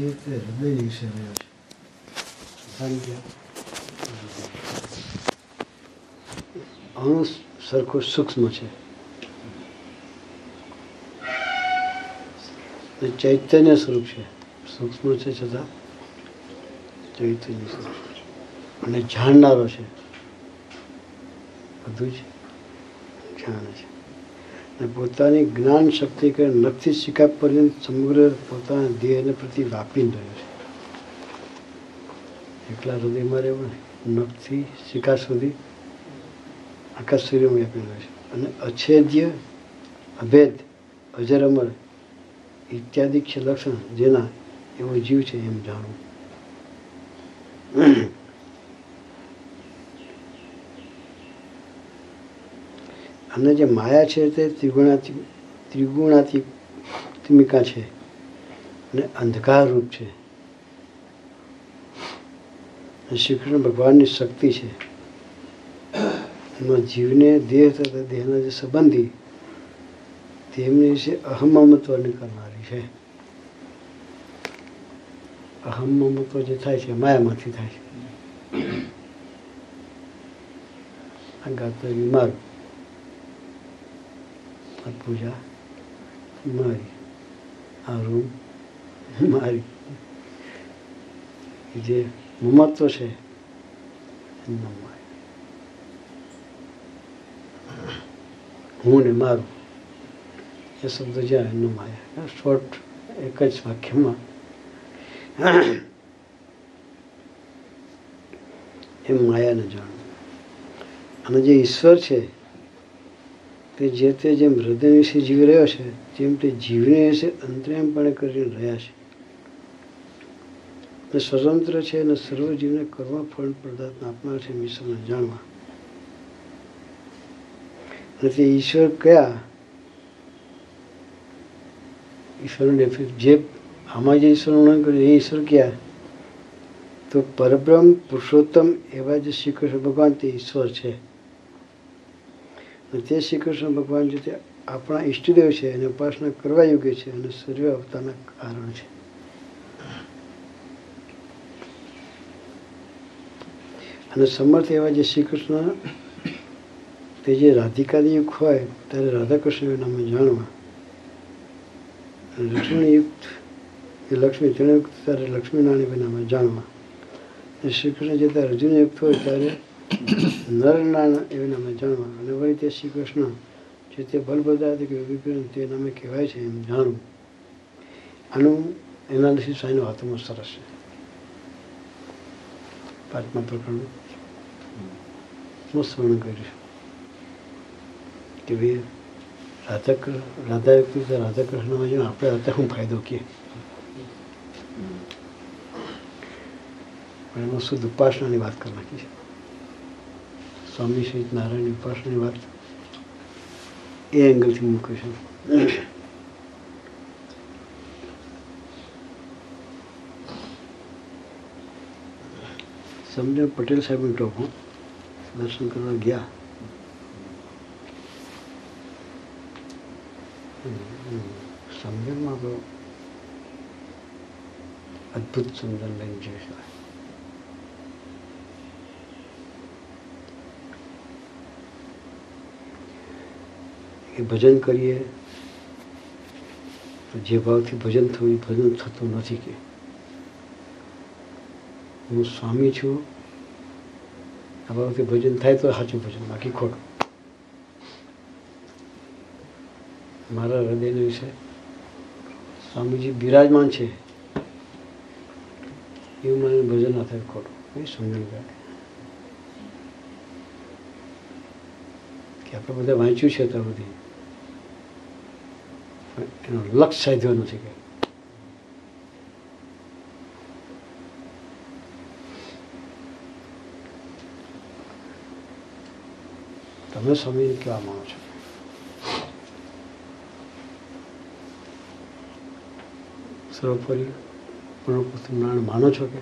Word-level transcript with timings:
જે 0.00 0.08
તે 0.24 0.30
હૃદય 0.30 0.82
વિશે 0.82 1.06
રહ્યો 1.06 1.34
છે? 3.04 3.16
અણુ 6.96 7.24
સરખું 7.60 8.02
સૂક્ષ્મ 8.02 8.44
છે 8.48 8.66
ચૈતન્ય 13.18 13.74
સ્વરૂપ 13.76 14.06
છે 14.06 14.22
સૂક્ષ્મ 14.66 15.08
છે 15.16 15.30
છતાં 15.32 15.68
ચૈતન્ય 17.18 17.66
સ્વરૂપ. 17.72 17.98
અને 18.82 18.98
જાણનારો 19.02 19.64
છે 19.68 19.84
બધું 21.84 22.10
જ 22.10 22.18
જાણે 23.40 23.72
છે 23.78 23.89
પોતાની 24.86 25.46
જ્ઞાન 25.46 25.90
શક્તિ 25.90 26.30
કે 26.30 26.46
નખથી 26.46 26.92
શિકા 26.92 27.26
પર્યંત 27.26 27.72
સમગ્ર 27.86 28.28
પોતાના 28.28 28.88
ધ્યેયને 28.88 29.32
પ્રતિ 29.32 29.64
વાપી 29.64 30.00
રહ્યો 30.00 30.12
છે. 30.12 30.50
એકલા 32.72 32.94
હૃદયમાં 32.94 33.40
રહેવું 33.40 33.70
નખથી 34.10 34.64
શિકા 34.92 35.16
સુધી 35.16 35.50
આખા 36.96 37.16
સૂર્યમાં 37.16 37.56
વ્યાપી 37.56 37.80
રહ્યો 37.80 37.94
છે. 37.94 38.32
અને 38.32 38.46
અછેદ્ય, 38.62 39.30
અભેદ 40.22 40.52
અજર 41.18 41.44
અમર 41.44 41.66
ઇત્યાદિ 42.72 43.22
લક્ષણ 43.36 43.96
જેના 43.96 44.26
એવો 44.80 44.98
જીવ 44.98 45.20
છે 45.20 45.38
એમ 45.38 45.62
જાણવું. 45.62 46.10
અને 53.36 53.54
જે 53.54 53.64
માયા 53.64 54.04
છે 54.04 54.30
તે 54.30 54.48
ત્રિગુણાતી 54.48 55.24
ત્રિગુણાત્મિકા 55.72 57.62
છે 57.62 57.80
અને 58.92 59.02
અંધકારરૂપ 59.02 59.84
છે. 59.84 60.20
શ્રી 63.16 63.34
કૃષ્ણ 63.34 63.58
ભગવાનની 63.58 64.06
શક્તિ 64.06 64.52
છે. 64.52 64.66
એમાં 66.60 66.80
જીવને 66.80 67.38
દેહ 67.38 67.72
તથા 67.72 68.02
દેહના 68.02 68.38
જે 68.38 68.50
સંબંધી 68.50 69.06
તેમની 70.56 70.90
વિશે 70.90 71.16
અહમમત્વને 71.16 72.10
કરનારી 72.10 72.62
છે. 72.62 72.80
અહમમત્વ 75.66 76.40
જે 76.40 76.56
થાય 76.56 76.78
છે, 76.78 76.92
માયામાંથી 76.92 77.50
થાય 77.50 77.66
છે. 77.66 77.80
આ 81.46 81.50
ગાતો 81.50 81.88
મારું 82.12 82.49
આ 84.90 85.02
પૂજા. 85.06 85.32
મારી 86.46 86.86
આ 87.88 88.02
રૂમ 88.02 89.30
મારી 89.30 89.62
જે 91.86 92.04
મમત્વ 92.42 92.88
છે 92.88 93.06
હું 98.84 99.04
ને 99.04 99.12
મારું. 99.12 99.44
એ 100.84 100.88
શબ્દ 100.88 101.18
જ્યાં 101.18 101.44
એમનો 101.44 101.68
માયા 101.76 102.26
શોર્ટ 102.42 102.70
એક 103.18 103.42
જ 103.42 103.52
વાક્યમાં. 103.66 104.14
એ 109.08 109.12
માયાને 109.12 109.62
જાણવું. 109.62 110.00
અને 111.26 111.40
જે 111.40 111.52
ઈશ્વર 111.52 111.96
છે 111.98 112.39
તે 113.80 113.88
જે 113.88 114.12
તે 114.12 114.34
જેમ 114.34 114.54
હૃદય 114.54 114.90
વિશે 114.90 115.20
જીવી 115.20 115.46
રહ્યો 115.46 115.66
છે 115.66 115.90
તેમ 115.90 116.34
તે 116.34 116.50
જીવને 116.50 117.10
વિશે 117.10 117.28
અંતરેમપણે 117.28 118.10
કરીને 118.10 118.54
રહ્યા 118.54 118.76
છે. 118.76 119.00
અને 121.10 121.18
સ્વતંત્ર 121.18 121.80
છે 121.82 122.00
અને 122.00 122.14
સર્વ 122.14 122.52
જીવને 122.52 122.86
કરવા 122.96 123.22
ફળ 123.22 123.50
પદાર્થ 123.50 124.04
આપનાર 124.04 124.38
છે 124.38 124.64
ઈશ્વરને 124.64 125.06
જાણવા. 125.08 125.38
અને 128.22 128.30
તે 128.30 128.42
ઈશ્વર 128.42 128.88
કયા? 128.88 129.34
ઈશ્વરને 132.44 132.84
જે 133.18 133.42
આમાં 133.94 134.18
જે 134.18 134.30
ઈશ્વરનું 134.30 134.66
વર્ણન 134.66 134.82
કર્યું, 134.82 135.02
એ 135.02 135.16
ઈશ્વર 135.16 135.44
ક્યાં? 135.44 135.72
તો 137.10 137.22
પરબ્રહ્મ 137.36 137.92
પુરુષોત્તમ 137.92 138.72
એવા 138.92 139.16
જે 139.16 139.30
શ્રી 139.30 139.52
કૃષ્ણ 139.52 139.78
ભગવાન 139.78 140.12
તે 140.12 140.28
ઈશ્વર 140.28 140.68
છે. 140.68 141.09
અને 142.92 143.00
તે 143.00 143.20
શ્રી 143.20 143.38
કૃષ્ણ 143.38 143.68
ભગવાન 143.68 144.08
જે 144.08 144.18
તે 144.18 144.32
આપણા 144.68 145.02
ઈષ્ટદેવ 145.02 145.50
છે 145.50 145.72
અને 145.72 145.86
ઉપાસના 145.86 146.30
કરવા 146.42 146.64
યોગ્ય 146.64 146.94
છે 146.94 147.12
અને 147.12 147.28
સર્વે 147.28 147.68
અવતારના 147.68 148.10
કારણ 148.10 148.70
છે. 148.70 149.00
અને 154.16 154.26
સમર્થ 154.26 154.72
એવા 154.72 154.88
જે 154.88 155.02
શ્રી 155.02 155.22
કૃષ્ણ 155.22 155.68
તે 157.24 157.34
જે 157.34 157.54
રાધિકાની 157.54 158.14
યુગ 158.14 158.30
હોય, 158.30 158.66
ત્યારે 158.88 159.10
રાધાકૃષ્ણના 159.10 159.76
નામે 159.80 160.04
જાણવા. 160.04 160.44
લક્ષ્મીયુક્ત 162.42 164.12
એ 164.12 164.16
લક્ષ્મી 164.16 164.48
ત્રણયુક્ત 164.48 164.90
ત્યારે 165.04 165.26
લક્ષ્મીનારાયણ 165.26 165.98
નામે 165.98 166.24
જાણવા. 166.24 166.62
અને 167.62 167.70
શ્રી 167.70 167.90
કૃષ્ણ 167.90 168.16
જે 168.16 168.28
ત્યારે 168.28 168.48
અર્જુનયુક્ત 168.48 169.02
હોય, 169.02 169.14
ત્યારે 169.24 169.50
નરનારાયણ 170.50 171.16
એવી 171.30 171.48
નામે 171.48 171.74
જાણવા 171.74 172.20
અને 172.20 172.32
વળી 172.32 172.54
તે 172.54 172.68
શ્રી 172.68 172.88
કૃષ્ણ 172.88 173.22
જે 173.96 174.02
તે 174.02 174.18
બલભદ્રાદિક 174.18 174.90
વિગ્રહ 174.90 175.42
તે 175.54 175.66
નામે 175.66 175.90
કહેવાય 175.90 176.26
છે 176.26 176.40
એમ 176.44 176.62
જાણવું 176.62 177.00
આનું 178.32 178.74
એનાલિસિસ 179.10 179.64
આનું 179.64 179.86
હાથમાં 179.86 180.18
સરસ 180.18 180.46
છે. 180.46 180.62
પાંચમા 183.12 183.42
પ્રકરણનું. 183.48 183.86
મસ્ત 185.74 185.98
વર્ણન 185.98 186.18
કર્યું 186.18 186.36
છે? 186.36 186.50
કે 188.46 188.54
ભાઈ 188.54 188.82
રાધા 189.68 189.94
રાધા 190.48 191.18
રાધા 191.18 191.42
કૃષ્ણમાં 191.42 191.88
જેમ 191.88 192.06
આપણે 192.06 192.28
અત્યારે 192.28 192.52
શું 192.52 192.68
ફાયદો 192.68 193.02
કહીએ 193.08 193.20
પણ 197.34 197.42
એમાં 197.42 197.60
શુદ્ધ 197.60 197.86
ઉપાસનાની 197.86 198.36
વાત 198.36 198.60
કરી 198.60 198.72
નાખી 198.72 198.96
છે. 198.96 199.19
સ્વામી 200.80 201.04
સહિત 201.04 201.32
નારાયણની 201.32 201.70
ઉપાસનાની 201.70 202.16
વાત. 202.16 202.32
એ 204.12 204.20
એંગલથી 204.30 204.66
મૂકે 204.66 204.94
છે. 204.94 205.10
સમજણ 213.14 213.46
પટેલ 213.46 213.80
સાહેબનું 213.80 214.16
ટોપું 214.16 214.48
દર્શન 215.38 215.68
કરવા 215.68 215.92
ગયા. 215.92 216.24
સમજણમાં 221.82 222.34
તો 222.34 222.62
અદ્ભુત 225.14 225.54
સમજણ 225.54 225.98
લઈને 225.98 226.14
જઈ 226.14 226.38
શકાય 226.38 226.79
એ 234.18 234.22
ભજન 234.22 234.58
કરીએ, 234.58 234.98
તો 237.12 237.18
જે 237.18 237.38
ભાવથી 237.38 237.76
ભજન 237.76 238.06
થયું, 238.06 238.32
એ 238.32 238.36
ભજન 238.36 238.70
થતું 238.70 239.16
નથી 239.16 239.36
કે. 239.36 239.50
હું 242.10 242.24
સ્વામી 242.24 242.70
છું, 242.70 243.04
આ 244.70 244.74
ભાવથી 244.74 245.02
ભજન 245.02 245.36
થાય 245.36 245.56
તો 245.56 245.72
સાચું 245.72 246.04
ભજન, 246.04 246.28
બાકી 246.28 246.50
ખોટું. 246.50 246.90
મારા 250.34 250.60
હૃદયના 250.60 250.98
વિશે 250.98 251.26
સ્વામીજી 252.72 253.10
બિરાજમાન 253.10 253.68
છે. 253.68 253.84
એવું 256.24 256.40
મને 256.40 256.62
ભજન 256.62 256.98
ના 256.98 257.04
થાય 257.04 257.20
ખોટું. 257.20 257.82
એ 257.82 257.84
સમજણ 257.84 258.20
ગયા. 258.20 258.42
કે 262.50 262.56
આપણે 262.56 262.76
બધા 262.76 262.94
વાંચ્યું 262.94 263.32
છે 263.32 263.46
ત્યાં 263.46 263.64
સુધી 263.64 263.82
એનો 266.18 266.60
લક્ષ 266.72 266.96
સાધ્યો 266.96 267.32
નથી 267.32 267.56
કે. 267.56 267.80
તમે 276.94 277.14
સ્વામીને 277.14 277.54
કેવા 277.54 277.80
માનો 277.80 278.00
છો. 278.00 278.20
સર્વોપરી 283.60 284.06
નારાયણ, 285.32 285.60
માનો 285.60 285.90
છો 285.90 286.06
કે? 286.06 286.18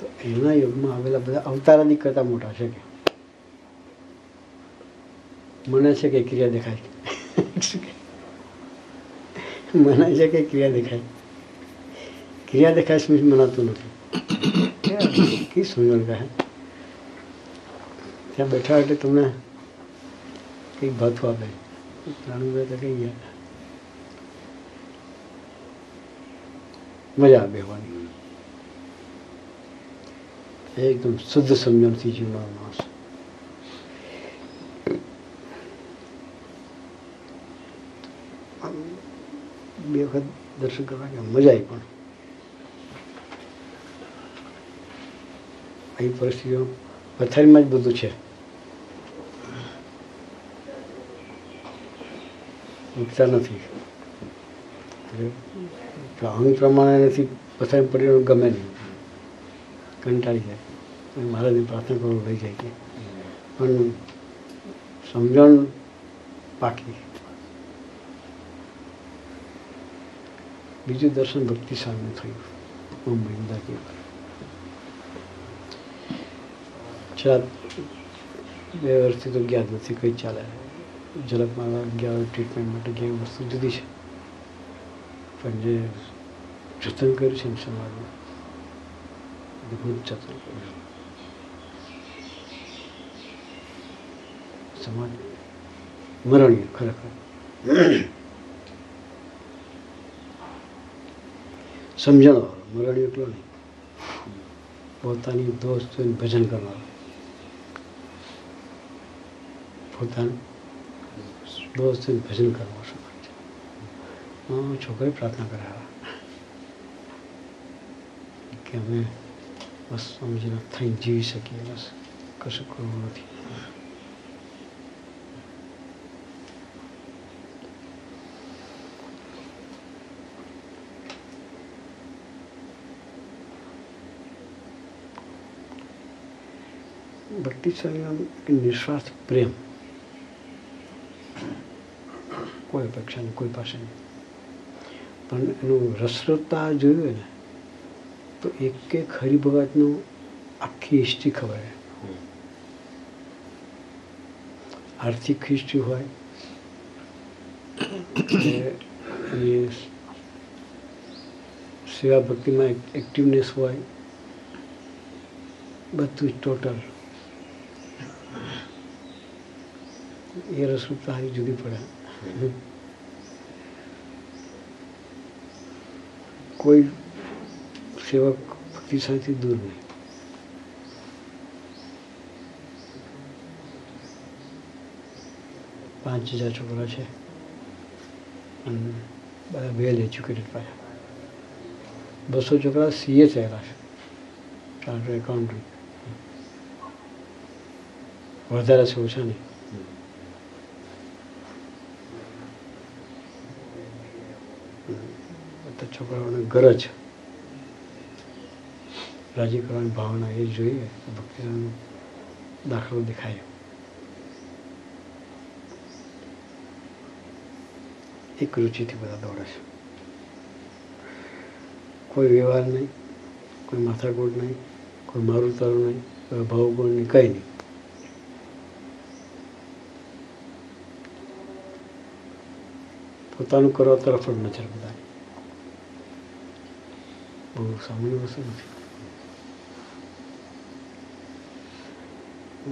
તો 0.00 0.06
એના 0.24 0.52
યુગમાં 0.52 0.94
આવેલા 0.94 1.18
બધા 1.18 1.40
અવતારાની 1.40 1.96
કરતા 1.96 2.22
મોટા 2.22 2.52
છે 2.52 2.68
કે? 2.68 2.93
મને 5.68 5.94
છે 5.94 6.08
કે 6.08 6.22
ક્રિયા 6.22 6.48
દેખાય. 6.48 6.76
શું 9.72 9.82
મનાય 9.82 10.14
છે 10.14 10.28
કે 10.28 10.42
ક્રિયા 10.42 10.70
દેખાય. 10.70 11.00
ક્રિયા 12.48 12.74
દેખાય 12.74 12.98
સ્મિત 12.98 13.22
મનાતું 13.22 13.64
નથી. 13.64 13.90
કી 15.54 15.64
સુંદર 15.64 16.14
કહે 16.14 16.26
ત્યાં 18.36 18.50
બેઠા 18.50 18.78
એટલે 18.78 18.94
તમને 18.94 19.30
કંઈક 20.80 20.92
ભાથું 20.92 21.30
આપે. 21.30 21.46
રાણુભાઈ 22.28 22.66
તો 22.66 22.76
કઈ 22.76 22.94
ગયા 22.94 23.32
મજા 27.18 27.40
આવે 27.40 27.48
બેહવાની. 27.48 28.08
એકદમ 30.78 31.16
શુદ્ધ 31.16 31.52
સમજણથી 31.52 32.10
જીવવાનો 32.10 32.46
માણસ. 32.46 32.93
આમ 38.64 39.92
બે 39.92 40.04
વખત 40.04 40.22
દર્શન 40.60 40.84
કરવા 40.84 41.06
ગયા. 41.06 41.22
મજા 41.22 41.50
આવી 41.50 41.60
પણ. 41.60 41.80
અહીં 45.98 46.18
પરિસ્થિતિઓ 46.18 46.66
પથારીમાં 47.18 47.62
જ 47.62 47.66
બધું 47.66 47.94
છે. 47.94 48.10
મૂકતા 52.96 53.26
નથી. 53.26 53.54
એટલે 53.54 56.52
પ્રમાણે 56.52 57.06
નથી 57.06 57.28
પથારી 57.58 57.86
પડી 57.86 58.22
ગમે 58.22 58.50
નહીં. 58.50 58.64
કંટાળી 60.02 60.40
જાય. 60.40 61.22
મહારાજની 61.22 61.64
પ્રાર્થના 61.64 61.96
કરવું 61.96 62.26
લઈ 62.26 62.36
જાય 62.36 62.52
કે. 62.52 62.68
પણ 63.58 63.68
સમજણ 65.12 65.66
પાકી. 66.58 66.94
બીજું 70.86 71.14
દર્શન 71.14 71.46
ભક્તિ 71.46 71.74
સામે 71.74 72.10
થયું. 72.20 72.40
મુંબઈ 73.06 73.34
ઉદાકી 73.34 73.78
બે 78.82 78.92
વર્ષથી 79.02 79.30
તો 79.30 79.40
ગયા 79.44 79.62
જ 79.62 79.72
નથી, 79.72 79.94
કંઈ 79.94 80.12
ચાલે 80.12 80.42
ઝલકમાં 81.30 81.96
ગયા 81.96 82.24
ટ્રીટમેન્ટ 82.32 82.72
માટે 82.72 82.92
ગયા 82.92 83.22
વસ્તુ 83.22 83.44
જુદી 83.44 83.70
છે. 83.70 83.84
પણ 85.42 85.50
જે 85.50 85.74
જતન 86.82 87.14
કર્યું 87.14 87.36
છે 87.36 87.48
ને 87.48 87.56
સમાજમાં 87.56 88.10
અદભુત 89.64 90.04
જતન 90.04 90.36
કર્યું 90.44 90.82
સમાજ 94.84 95.10
મરણીય, 96.26 96.66
ખરેખર. 96.74 97.10
સમજણ 102.04 102.34
વાળો 102.34 102.48
મરણીય 102.74 103.08
એટલો 103.08 103.26
નહીં 103.26 103.44
પોતાની 105.02 105.52
દોસ્ત 105.62 105.88
જોઈને 105.94 106.16
ભજન 106.20 106.44
કરનારો 106.46 106.82
પોતાનું 109.92 110.38
દોસ્ત 111.76 112.02
જોઈને 112.04 112.22
ભજન 112.26 112.50
કરવાનો 112.52 112.84
સમાજ 112.84 113.16
છે 113.22 113.30
હા, 114.48 114.76
છોકરી 114.78 115.12
પ્રાર્થના 115.12 115.48
કરાવ્યા 115.48 115.90
કે 118.64 118.76
અમે 118.78 119.00
બસ 119.88 120.04
સમજીને 120.10 120.58
થઈને 120.70 120.96
જીવી 120.98 121.22
શકીએ 121.24 121.62
બસ 121.66 121.84
કશું 122.40 122.66
કરવું 122.68 123.00
નથી 123.04 123.33
ભક્તિ 137.44 137.70
કે 138.46 138.52
નિસ્વાર્થ 138.52 139.10
પ્રેમ? 139.28 139.50
કોઈ 142.70 142.86
અપેક્ષા 142.86 143.20
નહીં, 143.20 143.34
કોઈ 143.34 143.52
પાસે 143.56 143.76
નહીં. 143.78 143.92
પણ 145.28 145.40
એનું 145.62 145.96
રસરતા 146.00 146.66
જોયું 146.72 147.06
ને, 147.06 147.24
તો 148.42 148.48
એક 148.60 148.94
એક 148.94 149.10
હરિભગતનું 149.20 149.94
આખી 150.60 150.98
હિસ્ટ્રી 150.98 151.30
ખબર 151.30 151.62
આર્થિક 155.00 155.40
હિસ્ટ્રી 155.44 155.80
હોય 155.80 156.08
સેવા 161.94 162.20
ભક્તિમાં 162.20 162.66
એક્ટિવનેસ 162.94 163.48
હોય, 163.56 163.78
બધું 165.94 166.28
જ 166.28 166.32
ટોટલ 166.42 166.78
એ 170.34 170.64
રસરૂપતા 170.64 171.12
તારી 171.12 171.30
જુદી 171.30 171.52
પડે. 171.52 171.76
કોઈ 176.56 176.82
સેવક 178.10 178.36
ભક્તિ 178.74 178.98
સાથી 178.98 179.34
દૂર 179.34 179.56
નહીં. 179.56 179.72
પાંચ 186.04 186.34
હજાર 186.34 186.52
છોકરા 186.52 186.86
છે. 186.86 187.02
અને 188.66 188.92
બધા 189.52 189.66
વેલ 189.66 189.98
એજ્યુકેટેડ 189.98 190.44
પાછા. 190.52 190.66
બસો 192.30 192.58
છોકરા 192.58 192.90
સીએ 192.90 193.26
થયેલા 193.26 193.58
છે. 193.58 193.84
ચાર્ટર 194.86 195.12
એકાઉન્ટન્ટ 195.12 195.60
વધારે 198.52 198.86
છે, 198.86 199.00
ઓછા 199.00 199.20
નહીં. 199.20 199.54
બધા 205.84 205.92
છોકરાઓને 205.92 206.44
ગરજ 206.44 206.88
રાજી 209.36 209.58
કરવાની 209.58 209.90
ભાવના 209.90 210.30
એ 210.30 210.46
જોઈએ 210.46 210.84
તો 210.84 211.12
ભક્તિનો 211.12 211.70
દાખલો 212.70 213.00
દેખાય. 213.00 213.38
એક 218.40 218.58
રુચિથી 218.58 218.94
બધા 218.94 219.16
દોડે 219.16 219.44
છે. 219.44 219.60
કોઈ 222.08 222.28
વ્યવહાર 222.28 222.66
નહીં, 222.66 222.88
કોઈ 223.66 223.82
માથાકૂટ 223.82 224.36
નહીં, 224.36 224.54
કોઈ 225.06 225.22
મારું 225.22 225.58
તારું 225.58 225.86
નહીં, 225.86 226.00
કોઈ 226.00 226.42
ભાવગુણ 226.42 226.90
નહીં 226.90 227.08
કંઈ 227.08 227.28
નહીં. 227.28 227.42
પોતાનું 233.38 233.74
કરવા 233.74 233.96
તરફ 233.96 234.30
જ 234.30 234.38
નજર 234.38 234.62
બધાની. 234.62 235.13
બહુ 237.54 237.78
સામાન્ય 237.78 238.28
શું 238.28 238.44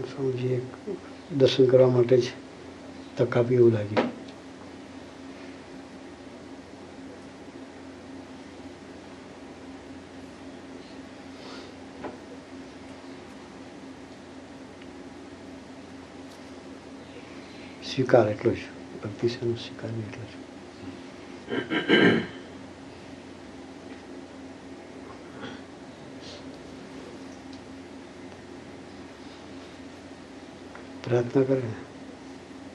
સ્વામીજી 0.04 0.54
એક 0.54 0.68
દર્શન 1.30 1.66
કરવા 1.66 1.90
માટે 1.90 2.16
જ 2.18 2.26
તક 3.16 3.32
આપી 3.36 3.54
એવું 3.54 3.72
લાગ્યું. 3.72 4.10
સ્વીકાર 17.82 18.28
એટલો 18.28 18.52
જ. 18.52 18.60
ભક્તિનો 19.02 19.56
સ્વીકાર 19.56 19.90
એટલો 20.00 20.24
જ. 20.24 20.32
પ્રાર્થના 31.12 31.42
કરે 31.42 31.54
ને 31.54 31.74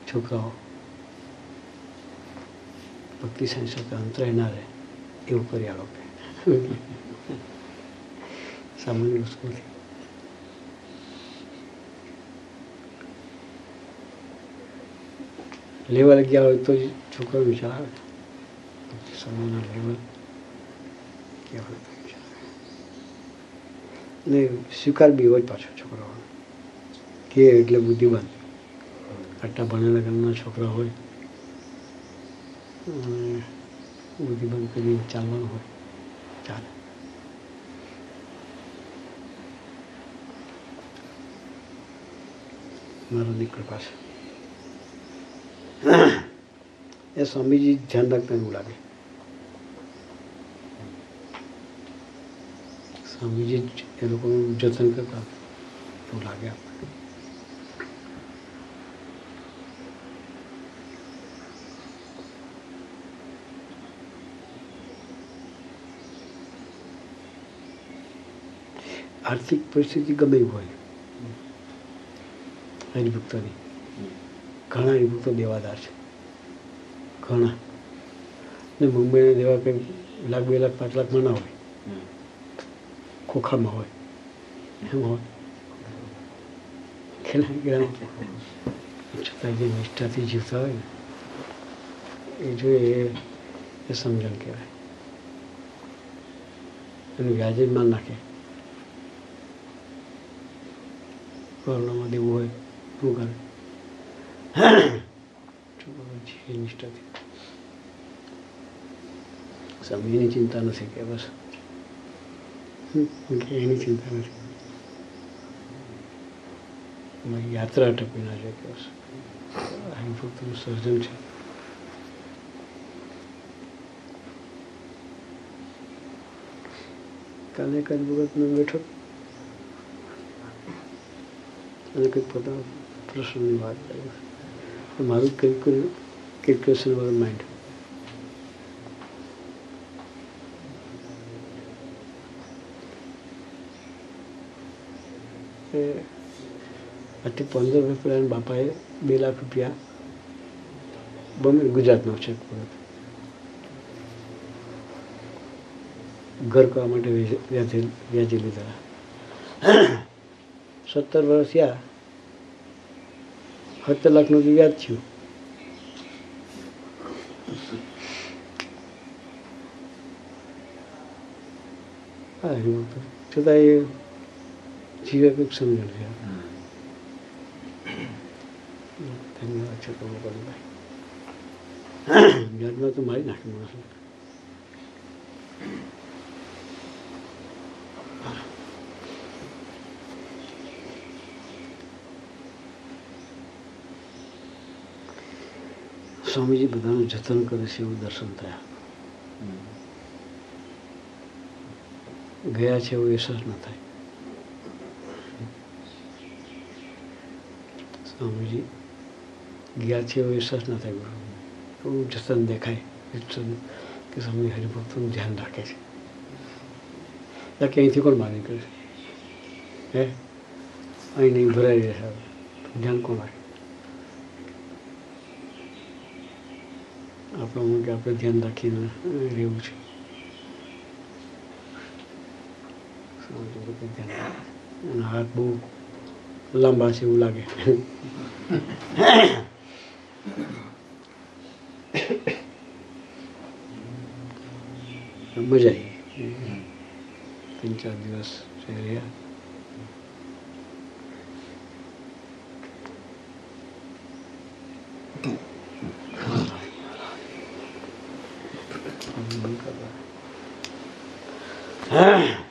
છોકરાઓ. 0.08 0.52
ભક્તિ 3.22 3.46
સાથે 3.48 3.96
અંતરાય 3.96 4.32
ના 4.32 4.50
રહે? 4.50 4.64
એવું 5.28 5.52
કરી 5.52 5.70
લોકો 5.70 5.98
સામાન્ય 8.84 9.20
વસ્તુ 9.20 9.48
લેવલ 15.90 16.22
ગયા 16.24 16.44
હોય 16.44 16.58
તો 16.58 16.76
જ 16.76 16.82
છોકરો 17.14 17.40
વિચાર 17.40 17.72
આવે. 17.72 17.90
સમયના 19.16 19.64
લેવલ 19.68 19.96
આવે. 21.56 21.76
ને 24.28 24.40
સ્વીકાર 24.74 25.12
બી 25.12 25.28
હોય 25.28 25.42
પાછો 25.42 25.70
છોકરાઓનો. 25.78 26.24
કે 27.32 27.42
એટલે 27.54 27.80
બુદ્ધિવાન 27.86 28.28
આટલા 29.42 29.70
ભણેલા 29.70 30.06
ઘરના 30.06 30.34
છોકરા 30.36 30.72
હોય, 30.72 30.94
અને 32.88 33.44
કરીને 34.72 35.04
ચાલવાનું 35.12 35.50
હોય, 35.50 35.68
ચાલે. 36.44 36.70
મારાની 43.10 43.48
કૃપા 43.48 43.80
છે 43.80 43.92
એ 47.16 47.26
સ્વામીજી 47.26 47.76
ધ્યાન 47.84 48.12
રાખતા 48.12 48.38
એવું 48.38 48.54
લાગે. 48.54 48.76
સ્વામીજી 53.06 53.62
એ 53.98 54.10
લોકોનું 54.10 54.58
જતન 54.60 54.90
કરતા 54.96 55.26
એવું 56.08 56.24
લાગે. 56.24 56.50
આર્થિક 69.28 69.74
પરિસ્થિતિ 69.74 70.14
ગમે 70.14 70.40
હોય. 70.40 70.64
એની 72.96 73.10
ભક્તોની 73.10 73.50
ઘણા 74.72 74.92
હરિભક્તો 74.92 75.34
દેવાદાર 75.34 75.76
છે. 75.76 75.90
ઘણા. 77.22 77.50
ને 78.82 78.88
મુંબઈને 78.88 79.36
દેવા 79.36 79.58
કંઈ 79.58 79.86
લાખ, 80.30 80.44
બે 80.44 80.60
લાખ, 80.60 80.72
પાંચ 80.72 80.96
લાખમાં 80.96 81.24
ના 81.24 81.30
હોય. 81.30 81.96
ખોખામાં 83.28 83.76
હોય. 83.76 83.86
એમ 84.94 85.04
હોય. 85.04 85.20
ખેલા 87.26 87.56
ગયા 87.64 87.80
છતાં 89.24 89.58
જે 89.58 89.66
નિષ્ઠાથી 89.66 90.22
જીવતા 90.26 90.62
હોય 90.62 90.74
ને, 90.74 92.44
એ 92.44 92.56
જોઈએ 92.56 93.16
એ 93.90 93.94
સમજણ 93.94 94.30
કહેવાય. 94.30 94.68
એનું 97.20 97.36
વ્યાજે 97.36 97.66
માલ 97.66 97.88
નાખે. 97.88 98.27
કોરોનામાં 101.68 102.12
દેવું 102.12 102.34
હોય 102.34 102.50
શું 102.98 103.14
કરે 103.16 103.26
છોકરો 105.80 106.04
છે 106.28 106.52
નિષ્ઠાથી 106.56 107.06
સમયની 109.84 110.34
ચિંતા 110.34 110.62
નથી 110.62 110.90
કે 110.94 111.02
બસ 111.06 111.24
હમ, 112.90 113.06
કે 113.42 113.54
એની 113.58 113.80
ચિંતા 113.80 114.12
નથી 114.12 114.36
અમારી 117.24 117.54
યાત્રા 117.54 117.92
ટપી 117.94 118.24
ના 118.24 118.38
છે 118.38 118.52
કે 118.58 118.68
બસ 118.70 118.84
અહીં 119.92 120.16
ફક્ત 120.16 120.38
સર્જન 120.62 120.98
છે 121.04 121.12
કાલે 127.56 127.78
એક 127.80 127.90
જ 127.92 128.10
વખત 128.10 128.34
મેં 128.36 128.52
બેઠો 128.56 128.80
અને 131.98 132.08
કંઈક 132.08 132.28
પોતાના 132.34 132.66
પ્રશ્નની 133.08 133.60
વાત 133.60 133.78
કરી 133.86 135.06
મારું 135.06 135.38
કંઈક 135.38 135.64
વર 136.96 137.12
માઇન્ડ 137.14 137.42
એ 145.74 145.84
આજથી 147.24 147.48
પંદર 147.48 147.82
વર્ષ 147.82 148.02
પહેલાં 148.02 148.28
બાપાએ 148.28 148.68
બે 149.02 149.18
લાખ 149.18 149.40
રૂપિયા 149.40 149.76
બંને 151.42 151.70
ગુજરાતનો 151.70 152.14
છે 152.18 152.36
ઘર 156.48 156.68
કરવા 156.68 156.88
માટે 156.88 157.10
વ્યાજે 157.50 158.38
લીધા 158.38 158.76
સત્તર 160.94 161.24
વર્ષ 161.24 161.48
થયા. 161.48 161.78
સત્તર 163.88 164.12
લાખનું 164.12 164.44
તો 164.44 164.50
વ્યાજ 164.50 164.72
થયું. 164.72 165.02
હા 172.44 172.50
એવું 172.50 172.96
તો. 172.96 173.02
છતાં 173.32 173.54
એ 173.54 173.84
જીવે 175.12 175.30
કંઈક 175.30 175.54
સમજણ 175.54 175.88
છે. 175.88 176.06
ધન્યવાદ 179.40 179.76
છે 179.76 180.00
તમે 180.00 180.20
ભાઈ. 180.20 180.64
વ્યાજમાં 182.58 182.92
તો 182.92 183.02
મારી 183.02 183.24
નાખી 183.24 183.52
માણસને. 183.52 183.97
સ્વામીજી 196.38 196.68
બધાનું 196.68 197.08
જતન 197.10 197.44
કરે 197.44 197.66
છે 197.66 197.82
એવું 197.82 198.00
દર્શન 198.00 198.34
થયા. 198.34 198.54
ગયા 202.52 202.80
છે 202.80 202.92
એવો 202.92 203.08
અહેસાસ 203.08 203.36
ન 203.36 203.52
થાય. 203.52 203.74
સ્વામીજી 208.06 208.64
ગયા 209.86 210.02
છે 210.02 210.20
એવો 210.20 210.32
અહેસાસ 210.32 210.70
ન 210.70 210.78
થાય 210.78 210.92
ગુરુ 210.92 211.90
એવું 211.90 212.10
જતન 212.10 212.46
દેખાય. 212.46 212.76
કે 214.16 214.22
સ્વામી 214.22 214.48
હરિભક્તોનું 214.48 215.12
ધ્યાન 215.12 215.38
રાખે 215.38 215.62
છે. 215.62 215.74
બાકી 217.62 217.82
અહીંથી 217.82 218.00
કોણ 218.00 218.16
માની 218.16 218.40
કરે 218.40 218.58
છે? 218.58 219.98
હે? 219.98 220.12
અહીં 221.18 221.34
નહીં 221.34 221.52
ભરાઈ 221.52 221.82
હવે. 221.82 222.82
ધ્યાન 222.82 223.02
કોણ 223.02 223.18
રાખે? 223.18 223.37
આપણું 227.38 227.86
કે 227.86 227.92
આપણે 227.92 228.14
ધ્યાન 228.14 228.42
રાખીને 228.42 228.90
રહેવું 229.36 229.62
છે. 229.62 229.72
અને 234.84 235.04
હાથ 235.04 235.28
બહુ 235.36 235.60
લાંબા 236.56 236.92
છે 236.92 237.02
એવું 237.02 237.20
લાગે. 237.20 237.44
મજા 245.38 245.70
આવી. 245.70 245.92
ત્રણ 247.58 247.74
ચાર 247.74 247.96
દિવસ 247.96 248.32
રહ્યા. 248.70 249.27
Ah. 261.92 262.47